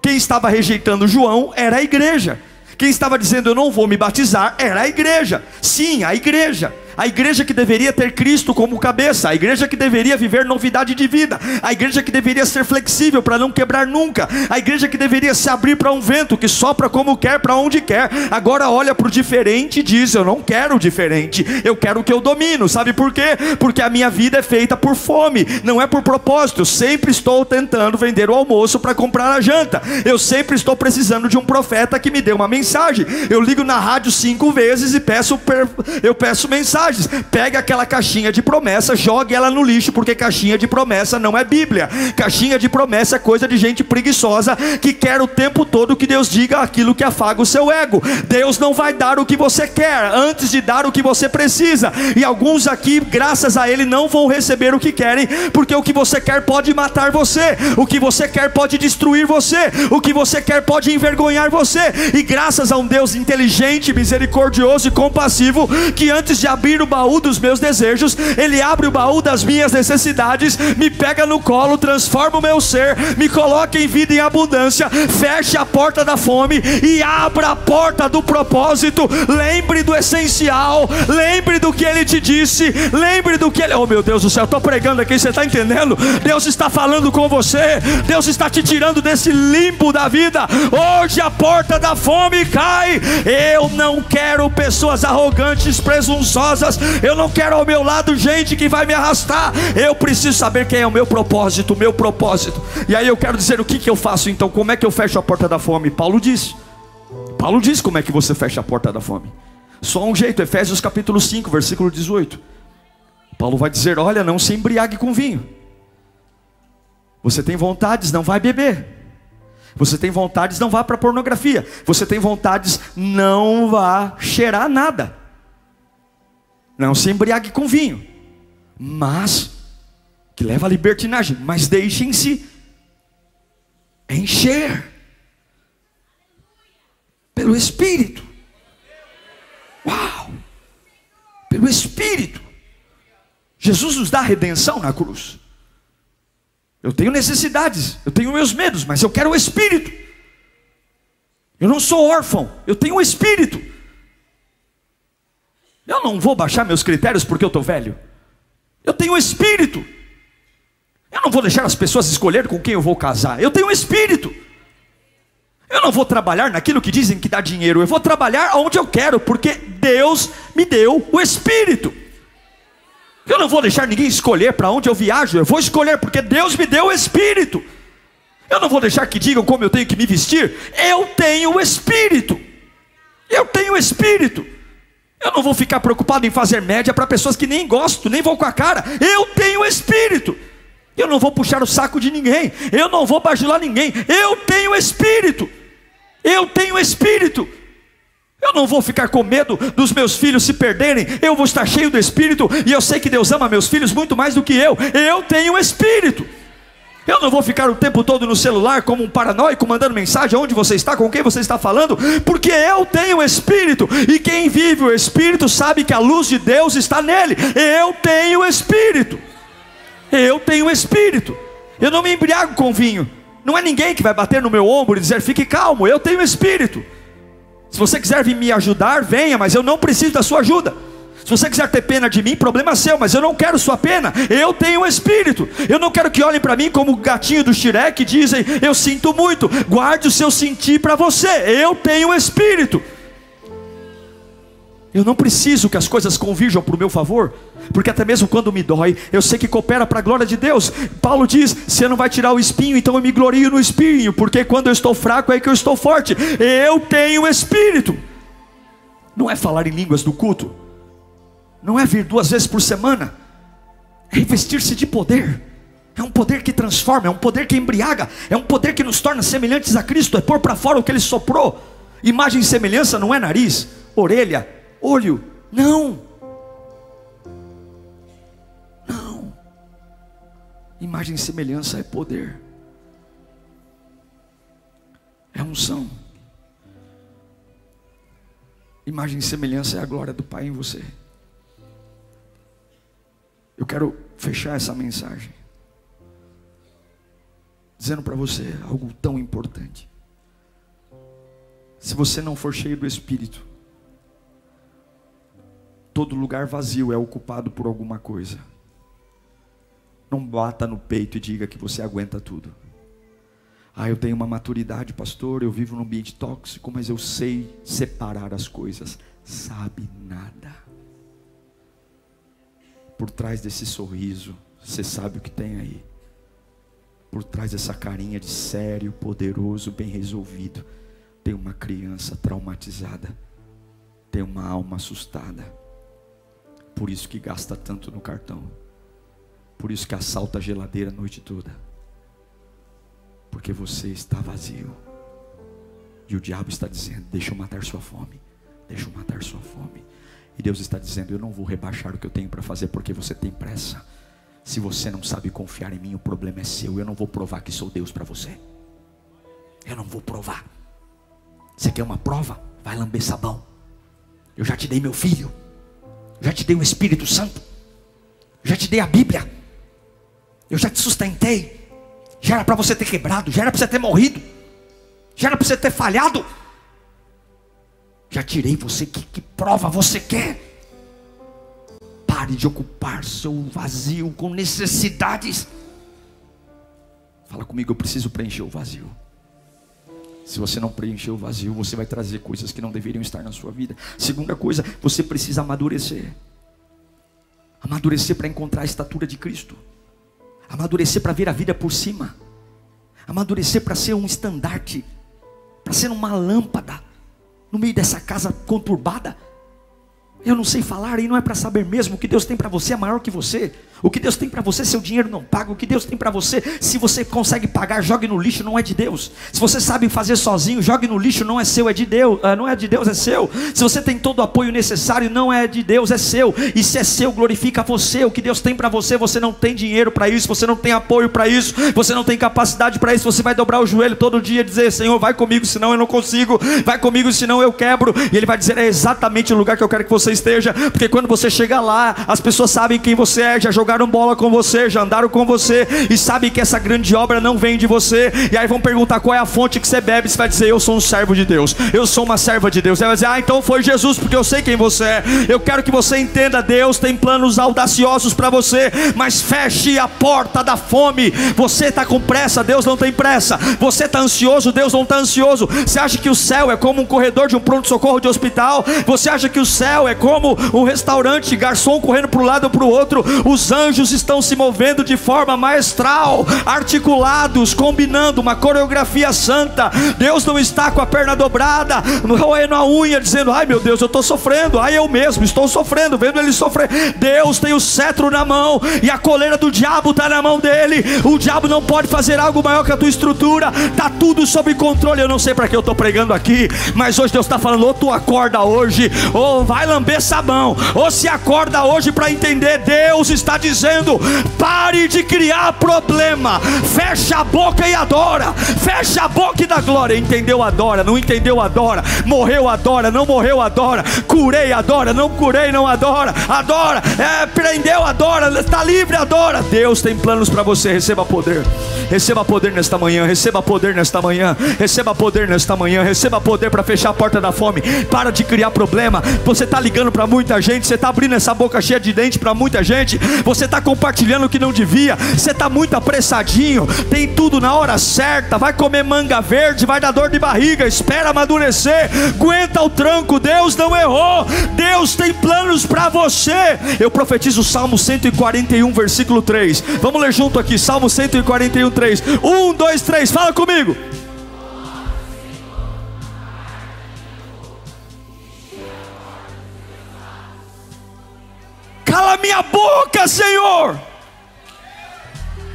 [0.01, 2.39] Quem estava rejeitando João era a igreja.
[2.77, 5.43] Quem estava dizendo eu não vou me batizar era a igreja.
[5.61, 10.17] Sim, a igreja a igreja que deveria ter Cristo como cabeça, a igreja que deveria
[10.17, 14.59] viver novidade de vida, a igreja que deveria ser flexível para não quebrar nunca, a
[14.59, 18.11] igreja que deveria se abrir para um vento que sopra como quer, para onde quer,
[18.31, 22.05] agora olha para o diferente e diz: Eu não quero o diferente, eu quero o
[22.05, 22.69] que eu domino.
[22.69, 23.37] Sabe por quê?
[23.59, 26.61] Porque a minha vida é feita por fome, não é por propósito.
[26.61, 31.29] Eu sempre estou tentando vender o almoço para comprar a janta, eu sempre estou precisando
[31.29, 33.07] de um profeta que me dê uma mensagem.
[33.29, 35.41] Eu ligo na rádio cinco vezes e peço,
[36.03, 37.09] eu peço mensagem mensagens.
[37.31, 41.45] Pegue aquela caixinha de promessa, jogue ela no lixo, porque caixinha de promessa não é
[41.45, 41.89] Bíblia.
[42.17, 46.29] Caixinha de promessa é coisa de gente preguiçosa que quer o tempo todo que Deus
[46.29, 48.03] diga aquilo que afaga o seu ego.
[48.27, 51.93] Deus não vai dar o que você quer antes de dar o que você precisa.
[52.17, 55.93] E alguns aqui, graças a Ele, não vão receber o que querem, porque o que
[55.93, 60.41] você quer pode matar você, o que você quer pode destruir você, o que você
[60.41, 61.93] quer pode envergonhar você.
[62.13, 66.87] E graças a um Deus inteligente, misericordioso e compassivo, que antes de abrir abrir o
[66.87, 71.79] baú dos meus desejos, Ele abre o baú das minhas necessidades, me pega no colo,
[71.79, 76.61] transforma o meu ser, me coloca em vida em abundância, feche a porta da fome
[76.83, 79.09] e abra a porta do propósito.
[79.29, 83.75] Lembre do essencial, lembre do que Ele te disse, lembre do que Ele.
[83.75, 85.97] Oh meu Deus do céu, estou pregando aqui, você está entendendo?
[86.23, 90.47] Deus está falando com você, Deus está te tirando desse limbo da vida.
[90.73, 93.01] Hoje a porta da fome cai.
[93.25, 96.64] Eu não quero pessoas arrogantes, presunçosas
[97.03, 99.53] eu não quero ao meu lado gente que vai me arrastar.
[99.77, 102.61] Eu preciso saber quem é o meu propósito, o meu propósito.
[102.89, 104.91] E aí eu quero dizer o que, que eu faço então, como é que eu
[104.91, 105.91] fecho a porta da fome?
[105.91, 106.55] Paulo diz.
[107.39, 109.33] Paulo diz como é que você fecha a porta da fome.
[109.83, 112.41] Só um jeito, Efésios capítulo 5, versículo 18.
[113.37, 115.47] Paulo vai dizer: Olha, não se embriague com vinho.
[117.23, 118.87] Você tem vontades, não vai beber.
[119.77, 121.67] Você tem vontades, não vá para pornografia.
[121.85, 125.24] Você tem vontades, não vá cheirar nada.
[126.77, 128.07] Não se embriague com vinho,
[128.79, 129.53] mas
[130.35, 132.45] que leva à libertinagem, mas deixem-se
[134.09, 134.93] encher
[137.35, 138.25] pelo Espírito.
[139.87, 140.33] Uau!
[141.49, 142.41] Pelo Espírito.
[143.59, 145.39] Jesus nos dá redenção na cruz.
[146.83, 149.91] Eu tenho necessidades, eu tenho meus medos, mas eu quero o Espírito.
[151.59, 153.59] Eu não sou órfão, eu tenho o Espírito.
[155.87, 157.99] Eu não vou baixar meus critérios porque eu estou velho.
[158.83, 159.85] Eu tenho um espírito.
[161.11, 163.41] Eu não vou deixar as pessoas escolher com quem eu vou casar.
[163.41, 164.35] Eu tenho um espírito.
[165.71, 167.81] Eu não vou trabalhar naquilo que dizem que dá dinheiro.
[167.81, 171.93] Eu vou trabalhar onde eu quero, porque Deus me deu o espírito.
[173.27, 175.39] Eu não vou deixar ninguém escolher para onde eu viajo.
[175.39, 177.63] Eu vou escolher porque Deus me deu o espírito.
[178.51, 180.55] Eu não vou deixar que digam como eu tenho que me vestir.
[180.77, 182.39] Eu tenho o espírito.
[183.31, 184.54] Eu tenho o espírito.
[185.25, 188.37] Eu não vou ficar preocupado em fazer média para pessoas que nem gosto, nem vou
[188.37, 188.85] com a cara.
[189.01, 190.37] Eu tenho espírito.
[190.95, 192.53] Eu não vou puxar o saco de ninguém.
[192.71, 193.91] Eu não vou bajular ninguém.
[194.07, 195.49] Eu tenho espírito.
[196.23, 197.49] Eu tenho espírito.
[198.41, 201.07] Eu não vou ficar com medo dos meus filhos se perderem.
[201.23, 204.15] Eu vou estar cheio do espírito e eu sei que Deus ama meus filhos muito
[204.15, 204.77] mais do que eu.
[204.93, 206.29] Eu tenho espírito.
[207.07, 210.55] Eu não vou ficar o tempo todo no celular como um paranoico mandando mensagem onde
[210.55, 214.85] você está, com quem você está falando, porque eu tenho o Espírito, e quem vive
[214.85, 217.37] o Espírito sabe que a luz de Deus está nele.
[217.55, 219.19] Eu tenho o Espírito.
[220.11, 221.37] Eu tenho o Espírito.
[221.79, 223.09] Eu não me embriago com vinho.
[223.45, 226.21] Não é ninguém que vai bater no meu ombro e dizer: fique calmo, eu tenho
[226.21, 226.83] o Espírito.
[227.71, 230.75] Se você quiser me ajudar, venha, mas eu não preciso da sua ajuda.
[231.25, 234.13] Se você quiser ter pena de mim, problema seu, mas eu não quero sua pena.
[234.29, 235.49] Eu tenho um espírito.
[235.69, 238.75] Eu não quero que olhem para mim como o gatinho do Shrek e dizem: "Eu
[238.75, 239.49] sinto muito".
[239.67, 241.29] Guarde o seu sentir para você.
[241.47, 242.83] Eu tenho um espírito.
[244.93, 247.35] Eu não preciso que as coisas convirjam para o meu favor,
[247.73, 250.71] porque até mesmo quando me dói, eu sei que coopera para a glória de Deus.
[251.03, 254.45] Paulo diz: Você não vai tirar o espinho, então eu me glorio no espinho, porque
[254.45, 256.15] quando eu estou fraco é que eu estou forte.
[256.39, 257.97] Eu tenho espírito.
[259.17, 260.53] Não é falar em línguas do culto,
[261.65, 263.15] não é vir duas vezes por semana,
[264.13, 265.43] é investir-se de poder.
[265.97, 269.01] É um poder que transforma, é um poder que embriaga, é um poder que nos
[269.01, 271.63] torna semelhantes a Cristo, é pôr para fora o que Ele soprou.
[272.03, 274.47] Imagem e semelhança não é nariz, orelha,
[274.83, 276.01] olho, não.
[278.87, 279.33] Não.
[280.81, 282.39] Imagem e semelhança é poder,
[285.33, 285.89] é unção.
[288.85, 290.85] Imagem e semelhança é a glória do Pai em você.
[293.57, 295.33] Eu quero fechar essa mensagem
[297.79, 299.89] dizendo para você algo tão importante.
[301.79, 303.45] Se você não for cheio do Espírito,
[305.93, 308.39] todo lugar vazio é ocupado por alguma coisa.
[310.11, 312.55] Não bata no peito e diga que você aguenta tudo.
[313.77, 318.33] Ah, eu tenho uma maturidade, pastor, eu vivo num ambiente tóxico, mas eu sei separar
[318.33, 318.99] as coisas.
[319.23, 320.57] Sabe nada.
[323.05, 325.85] Por trás desse sorriso, você sabe o que tem aí.
[327.11, 330.65] Por trás dessa carinha de sério, poderoso, bem resolvido,
[331.23, 333.15] tem uma criança traumatizada,
[334.11, 335.43] tem uma alma assustada.
[336.75, 338.51] Por isso que gasta tanto no cartão.
[339.59, 341.55] Por isso que assalta a geladeira a noite toda
[343.31, 344.75] porque você está vazio.
[346.09, 348.19] E o diabo está dizendo: Deixa eu matar sua fome.
[348.67, 349.85] Deixa eu matar sua fome.
[350.39, 352.93] E Deus está dizendo: Eu não vou rebaixar o que eu tenho para fazer porque
[352.93, 353.85] você tem pressa.
[354.45, 356.79] Se você não sabe confiar em mim, o problema é seu.
[356.79, 358.39] Eu não vou provar que sou Deus para você.
[359.65, 360.45] Eu não vou provar.
[361.57, 362.41] Você quer uma prova?
[362.63, 363.43] Vai lamber sabão.
[364.37, 365.33] Eu já te dei meu filho.
[366.21, 367.41] Já te dei o Espírito Santo.
[368.43, 369.31] Já te dei a Bíblia.
[370.51, 371.65] Eu já te sustentei.
[372.25, 374.19] Já era para você ter quebrado, já era para você ter morrido,
[375.15, 376.25] já era para você ter falhado.
[378.15, 380.41] Já tirei você, que, que prova você quer?
[382.07, 385.49] Pare de ocupar seu vazio com necessidades.
[387.27, 388.89] Fala comigo, eu preciso preencher o vazio.
[390.25, 393.33] Se você não preencher o vazio, você vai trazer coisas que não deveriam estar na
[393.33, 393.77] sua vida.
[393.99, 396.15] Segunda coisa, você precisa amadurecer.
[397.61, 399.59] Amadurecer para encontrar a estatura de Cristo
[400.49, 402.15] amadurecer para ver a vida por cima,
[403.09, 404.85] amadurecer para ser um estandarte,
[405.65, 406.94] para ser uma lâmpada
[407.55, 409.17] no meio dessa casa conturbada.
[410.27, 411.97] Eu não sei falar e não é para saber mesmo.
[411.97, 413.55] Que Deus tem para você é maior que você.
[413.85, 415.53] O que Deus tem para você, seu dinheiro não paga.
[415.53, 418.63] O que Deus tem para você, se você consegue pagar, jogue no lixo, não é
[418.63, 419.13] de Deus.
[419.31, 422.19] Se você sabe fazer sozinho, jogue no lixo, não é seu, é de Deus.
[422.23, 423.31] Ah, não é de Deus, é seu.
[423.53, 426.35] Se você tem todo o apoio necessário, não é de Deus, é seu.
[426.55, 428.07] E se é seu, glorifica você.
[428.07, 430.73] O que Deus tem para você, você não tem dinheiro para isso, você não tem
[430.73, 433.05] apoio para isso, você não tem capacidade para isso.
[433.05, 435.87] Você vai dobrar o joelho todo dia e dizer: Senhor, vai comigo, senão eu não
[435.87, 436.41] consigo.
[436.65, 437.95] Vai comigo, senão eu quebro.
[438.11, 440.55] E Ele vai dizer: É exatamente o lugar que eu quero que você esteja.
[440.55, 444.15] Porque quando você chega lá, as pessoas sabem quem você é, já jogaram jogaram bola
[444.15, 447.67] com você, já andaram com você e sabem que essa grande obra não vem de
[447.67, 448.13] você.
[448.31, 450.09] E aí vão perguntar qual é a fonte que você bebe.
[450.09, 452.79] Você vai dizer: Eu sou um servo de Deus, eu sou uma serva de Deus.
[452.79, 455.05] Você vai dizer: Ah, então foi Jesus, porque eu sei quem você é.
[455.29, 460.45] Eu quero que você entenda: Deus tem planos audaciosos para você, mas feche a porta
[460.45, 461.11] da fome.
[461.37, 463.39] Você está com pressa, Deus não tem pressa.
[463.59, 465.49] Você está ansioso, Deus não está ansioso.
[465.67, 468.65] Você acha que o céu é como um corredor de um pronto-socorro de hospital?
[468.87, 472.51] Você acha que o céu é como um restaurante, garçom correndo para um lado ou
[472.51, 473.05] para o outro?
[473.25, 479.71] Os anjos estão se movendo de forma maestral, articulados, combinando uma coreografia santa.
[479.97, 481.83] Deus não está com a perna dobrada,
[482.19, 485.97] roendo a unha, dizendo: Ai meu Deus, eu estou sofrendo, ai eu mesmo estou sofrendo,
[485.97, 486.69] vendo ele sofrer.
[486.97, 490.85] Deus tem o cetro na mão e a coleira do diabo está na mão dele.
[491.05, 495.01] O diabo não pode fazer algo maior que a tua estrutura, está tudo sob controle.
[495.01, 497.73] Eu não sei para que eu estou pregando aqui, mas hoje Deus está falando: ou
[497.73, 503.39] tu acorda hoje, ou vai lamber sabão, ou se acorda hoje para entender, Deus está
[503.39, 504.01] dizendo dizendo:
[504.37, 506.41] pare de criar problema,
[506.75, 509.97] fecha a boca e adora, fecha a boca e dá glória.
[509.97, 510.43] Entendeu?
[510.43, 511.41] Adora, não entendeu?
[511.41, 512.49] Adora, morreu?
[512.49, 513.41] Adora, não morreu?
[513.41, 514.53] Adora, curei?
[514.53, 515.53] Adora, não curei?
[515.53, 517.85] Não adora, adora, é, prendeu?
[517.85, 518.97] Adora, está livre?
[518.97, 519.43] Adora.
[519.43, 521.43] Deus tem planos para você, receba poder,
[521.89, 526.63] receba poder nesta manhã, receba poder nesta manhã, receba poder nesta manhã, receba poder para
[526.63, 527.63] fechar a porta da fome.
[527.91, 529.01] Para de criar problema.
[529.25, 532.35] Você está ligando para muita gente, você está abrindo essa boca cheia de dente para
[532.35, 532.99] muita gente.
[533.25, 537.55] Você você está compartilhando o que não devia, você está muito apressadinho, tem tudo na
[537.55, 542.71] hora certa, vai comer manga verde, vai dar dor de barriga, espera amadurecer, aguenta o
[542.71, 546.59] tranco, Deus não errou, Deus tem planos para você.
[546.79, 549.63] Eu profetizo o Salmo 141, versículo 3.
[549.83, 552.03] Vamos ler junto aqui, Salmo 141, 3.
[552.23, 553.77] 1, 2, 3, fala comigo.
[561.95, 563.81] Cala minha boca, Senhor.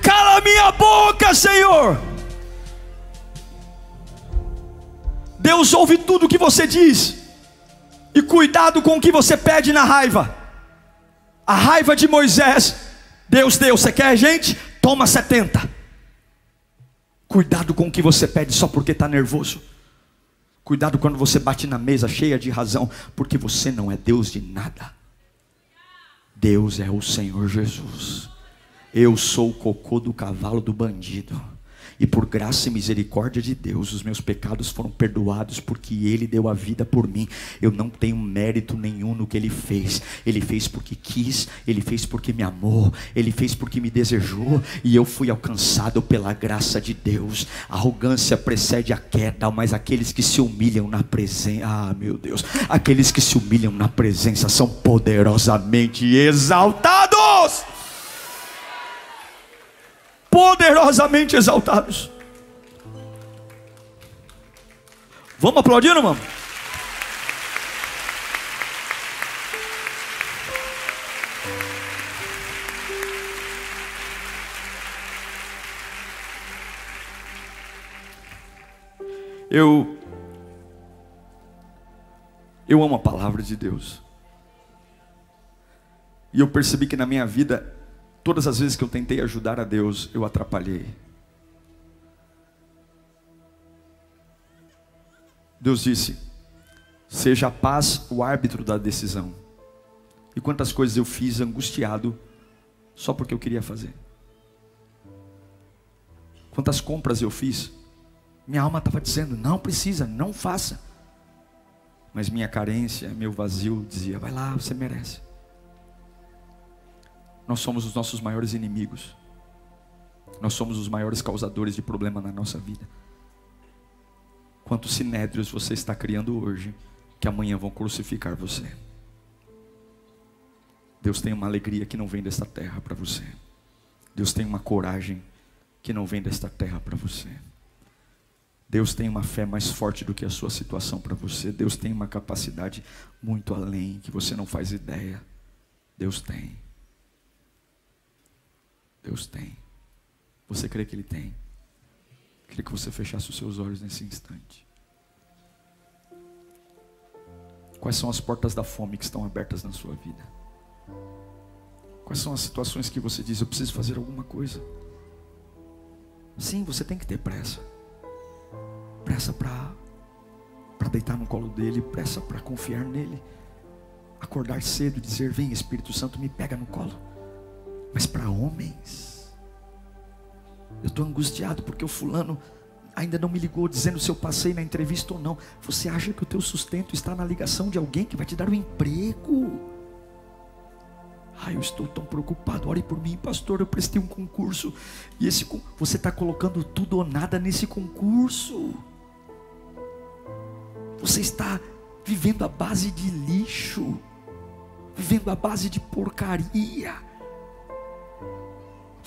[0.02, 2.00] Cala minha boca, Senhor.
[5.38, 7.18] Deus ouve tudo o que você diz.
[8.16, 10.34] E cuidado com o que você pede na raiva.
[11.46, 12.88] A raiva de Moisés,
[13.28, 14.58] Deus deu, você quer gente?
[14.82, 15.70] Toma 70.
[17.28, 19.62] Cuidado com o que você pede só porque está nervoso.
[20.64, 24.40] Cuidado quando você bate na mesa cheia de razão, porque você não é Deus de
[24.40, 24.99] nada.
[26.40, 28.30] Deus é o Senhor Jesus.
[28.94, 31.40] Eu sou o cocô do cavalo do bandido.
[32.00, 36.48] E por graça e misericórdia de Deus, os meus pecados foram perdoados porque Ele deu
[36.48, 37.28] a vida por mim.
[37.62, 40.02] Eu não tenho mérito nenhum no que Ele fez.
[40.26, 44.96] Ele fez porque quis, Ele fez porque me amou, Ele fez porque me desejou e
[44.96, 47.46] eu fui alcançado pela graça de Deus.
[47.68, 52.46] A arrogância precede a queda, mas aqueles que se humilham na presença, ah meu Deus,
[52.70, 57.79] aqueles que se humilham na presença são poderosamente exaltados
[60.60, 62.12] poderosamente exaltados.
[65.40, 66.18] Vamos aplaudir, irmão?
[79.50, 79.98] Eu
[82.68, 84.04] eu amo a palavra de Deus.
[86.34, 87.79] E eu percebi que na minha vida
[88.24, 90.86] Todas as vezes que eu tentei ajudar a Deus, eu atrapalhei.
[95.60, 96.18] Deus disse:
[97.08, 99.34] Seja a paz o árbitro da decisão.
[100.36, 102.18] E quantas coisas eu fiz angustiado
[102.96, 103.94] só porque eu queria fazer.
[106.52, 107.72] Quantas compras eu fiz,
[108.46, 110.82] minha alma estava dizendo: não precisa, não faça.
[112.14, 115.29] Mas minha carência, meu vazio dizia: vai lá, você merece
[117.50, 119.16] nós somos os nossos maiores inimigos.
[120.40, 122.88] Nós somos os maiores causadores de problema na nossa vida.
[124.64, 126.76] Quantos sinédrios você está criando hoje
[127.20, 128.72] que amanhã vão crucificar você?
[131.02, 133.26] Deus tem uma alegria que não vem desta terra para você.
[134.14, 135.20] Deus tem uma coragem
[135.82, 137.30] que não vem desta terra para você.
[138.70, 141.52] Deus tem uma fé mais forte do que a sua situação para você.
[141.52, 142.84] Deus tem uma capacidade
[143.24, 145.20] muito além que você não faz ideia.
[145.98, 146.69] Deus tem.
[149.04, 149.58] Deus tem.
[150.48, 151.36] Você crê que Ele tem?
[152.48, 154.68] Queria que você fechasse os seus olhos nesse instante.
[157.80, 160.28] Quais são as portas da fome que estão abertas na sua vida?
[162.04, 164.62] Quais são as situações que você diz, eu preciso fazer alguma coisa?
[166.38, 167.60] Sim, você tem que ter pressa.
[169.06, 169.80] Pressa para
[170.80, 173.22] para deitar no colo dele, pressa para confiar nele.
[174.20, 176.98] Acordar cedo e dizer: Vem Espírito Santo, me pega no colo.
[177.94, 179.34] Mas para homens,
[180.84, 182.38] eu estou angustiado porque o fulano
[182.96, 185.38] ainda não me ligou dizendo se eu passei na entrevista ou não.
[185.62, 188.50] Você acha que o teu sustento está na ligação de alguém que vai te dar
[188.50, 189.70] um emprego?
[191.42, 192.68] Ai, eu estou tão preocupado.
[192.68, 193.62] Ore por mim, pastor.
[193.62, 194.74] Eu prestei um concurso
[195.20, 198.74] e esse você está colocando tudo ou nada nesse concurso.
[201.00, 201.60] Você está
[202.04, 203.98] vivendo a base de lixo,
[204.96, 207.09] vivendo a base de porcaria.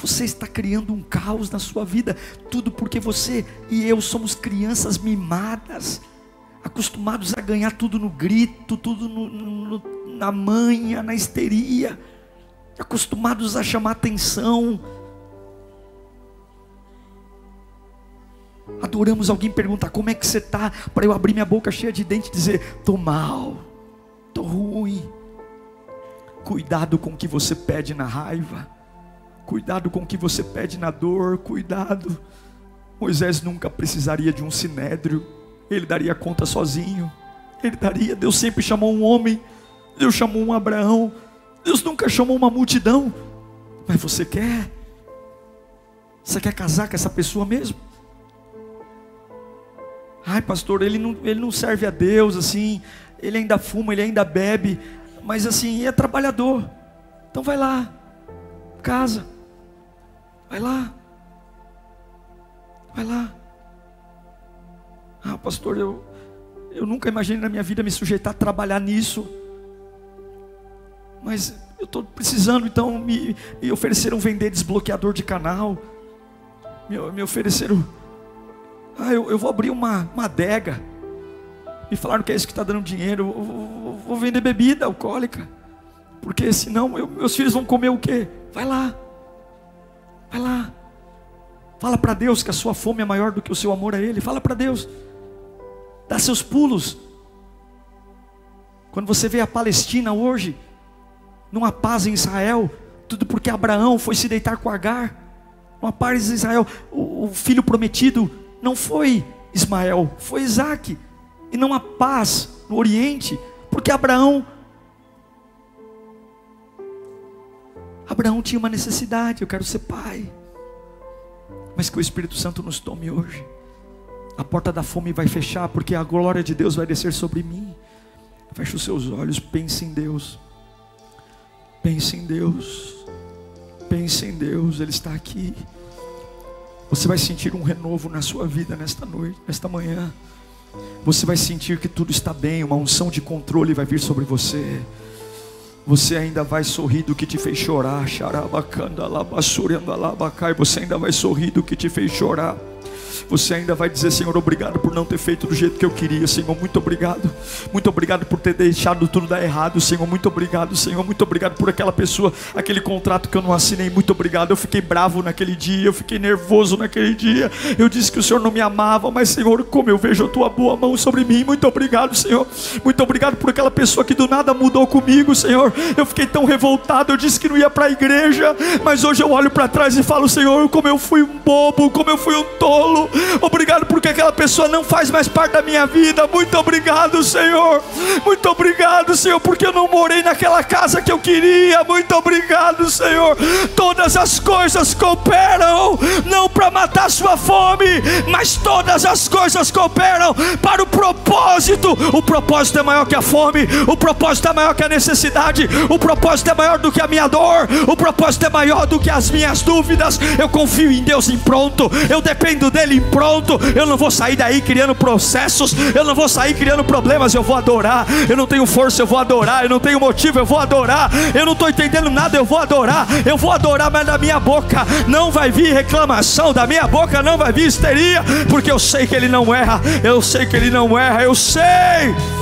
[0.03, 2.17] Você está criando um caos na sua vida,
[2.51, 6.03] tudo porque você e eu somos crianças mimadas,
[6.65, 9.83] acostumados a ganhar tudo no grito, tudo no, no,
[10.17, 11.97] na manha, na histeria,
[12.77, 14.81] acostumados a chamar atenção.
[18.83, 22.03] Adoramos alguém perguntar como é que você está, para eu abrir minha boca cheia de
[22.03, 23.57] dente e dizer: estou mal,
[24.27, 25.09] estou ruim.
[26.43, 28.82] Cuidado com o que você pede na raiva.
[29.47, 32.19] Cuidado com o que você pede na dor, cuidado.
[33.01, 35.27] Moisés nunca precisaria de um sinédrio,
[35.71, 37.11] ele daria conta sozinho.
[37.63, 39.41] Ele daria, Deus sempre chamou um homem,
[39.97, 41.13] Deus chamou um Abraão,
[41.65, 43.13] Deus nunca chamou uma multidão.
[43.87, 44.71] Mas você quer?
[46.25, 47.77] Você quer casar com essa pessoa mesmo?
[50.25, 52.81] Ai, pastor, ele não, ele não serve a Deus assim,
[53.21, 54.79] ele ainda fuma, ele ainda bebe,
[55.23, 56.69] mas assim, é trabalhador.
[57.31, 57.93] Então vai lá,
[58.83, 59.32] casa.
[60.53, 60.93] Vai lá.
[62.95, 63.33] Vai lá.
[65.25, 66.05] Ah, pastor, eu,
[66.73, 69.27] eu nunca imaginei na minha vida me sujeitar a trabalhar nisso.
[71.23, 75.79] Mas eu estou precisando, então me, me ofereceram vender desbloqueador de canal.
[76.87, 77.83] Me, me ofereceram.
[78.99, 80.79] Ah, eu, eu vou abrir uma, uma adega.
[81.91, 83.33] Me falaram que é isso que está dando dinheiro.
[83.35, 85.49] Eu vou, vou vender bebida alcoólica.
[86.21, 88.29] Porque senão eu, meus filhos vão comer o quê?
[88.53, 88.95] Vai lá.
[91.83, 94.01] Fala para Deus que a sua fome é maior do que o seu amor a
[94.01, 94.21] Ele.
[94.21, 94.89] Fala para Deus.
[96.09, 96.97] Dá seus pulos.
[98.93, 100.57] Quando você vê a Palestina hoje,
[101.51, 102.71] não há paz em Israel,
[103.09, 105.13] tudo porque Abraão foi se deitar com Agar.
[105.83, 106.65] Não há paz em Israel.
[106.93, 108.31] O, o filho prometido
[108.63, 110.97] não foi Ismael, foi Isaac.
[111.51, 113.37] E não há paz no Oriente,
[113.73, 114.47] porque Abraão.
[118.09, 120.33] Abraão tinha uma necessidade, eu quero ser pai.
[121.77, 123.45] Mas que o Espírito Santo nos tome hoje.
[124.37, 127.75] A porta da fome vai fechar, porque a glória de Deus vai descer sobre mim.
[128.53, 130.39] Feche os seus olhos, pense em Deus.
[131.83, 133.07] Pense em Deus.
[133.89, 135.55] Pense em Deus, Ele está aqui.
[136.91, 140.13] Você vai sentir um renovo na sua vida nesta noite, nesta manhã.
[141.05, 144.81] Você vai sentir que tudo está bem, uma unção de controle vai vir sobre você.
[145.87, 148.07] Você ainda vai sorrir do que te fez chorar.
[150.59, 152.57] Você ainda vai sorrir do que te fez chorar
[153.29, 156.27] você ainda vai dizer: Senhor, obrigado por não ter feito do jeito que eu queria,
[156.27, 157.31] Senhor, muito obrigado.
[157.73, 161.69] Muito obrigado por ter deixado tudo dar errado, Senhor, muito obrigado, Senhor, muito obrigado por
[161.69, 164.51] aquela pessoa, aquele contrato que eu não assinei, muito obrigado.
[164.51, 167.51] Eu fiquei bravo naquele dia, eu fiquei nervoso naquele dia.
[167.79, 170.49] Eu disse que o Senhor não me amava, mas, Senhor, como eu vejo a tua
[170.49, 172.47] boa mão sobre mim, muito obrigado, Senhor.
[172.85, 175.73] Muito obrigado por aquela pessoa que do nada mudou comigo, Senhor.
[175.97, 179.31] Eu fiquei tão revoltado, eu disse que não ia para a igreja, mas hoje eu
[179.31, 182.45] olho para trás e falo, Senhor, como eu fui um bobo, como eu fui um
[182.59, 183.02] tolo.
[183.41, 186.27] Obrigado porque aquela pessoa não faz mais parte da minha vida.
[186.27, 187.83] Muito obrigado, Senhor.
[188.25, 191.85] Muito obrigado, Senhor, porque eu não morei naquela casa que eu queria.
[191.85, 193.37] Muito obrigado, Senhor.
[193.75, 197.87] Todas as coisas cooperam não para matar sua fome,
[198.29, 201.93] mas todas as coisas cooperam para o propósito.
[202.13, 205.99] O propósito é maior que a fome, o propósito é maior que a necessidade, o
[205.99, 209.31] propósito é maior do que a minha dor, o propósito é maior do que as
[209.31, 210.19] minhas dúvidas.
[210.39, 213.61] Eu confio em Deus em pronto, eu dependo dele pronto.
[213.75, 217.57] Eu não vou sair daí criando processos, eu não vou sair criando problemas, eu vou
[217.57, 218.07] adorar.
[218.29, 219.65] Eu não tenho força, eu vou adorar.
[219.65, 221.11] Eu não tenho motivo, eu vou adorar.
[221.35, 223.07] Eu não estou entendendo nada, eu vou adorar.
[223.25, 227.39] Eu vou adorar, mas da minha boca não vai vir reclamação, da minha boca não
[227.39, 230.99] vai vir histeria, porque eu sei que ele não erra, eu sei que ele não
[230.99, 232.42] erra, eu sei.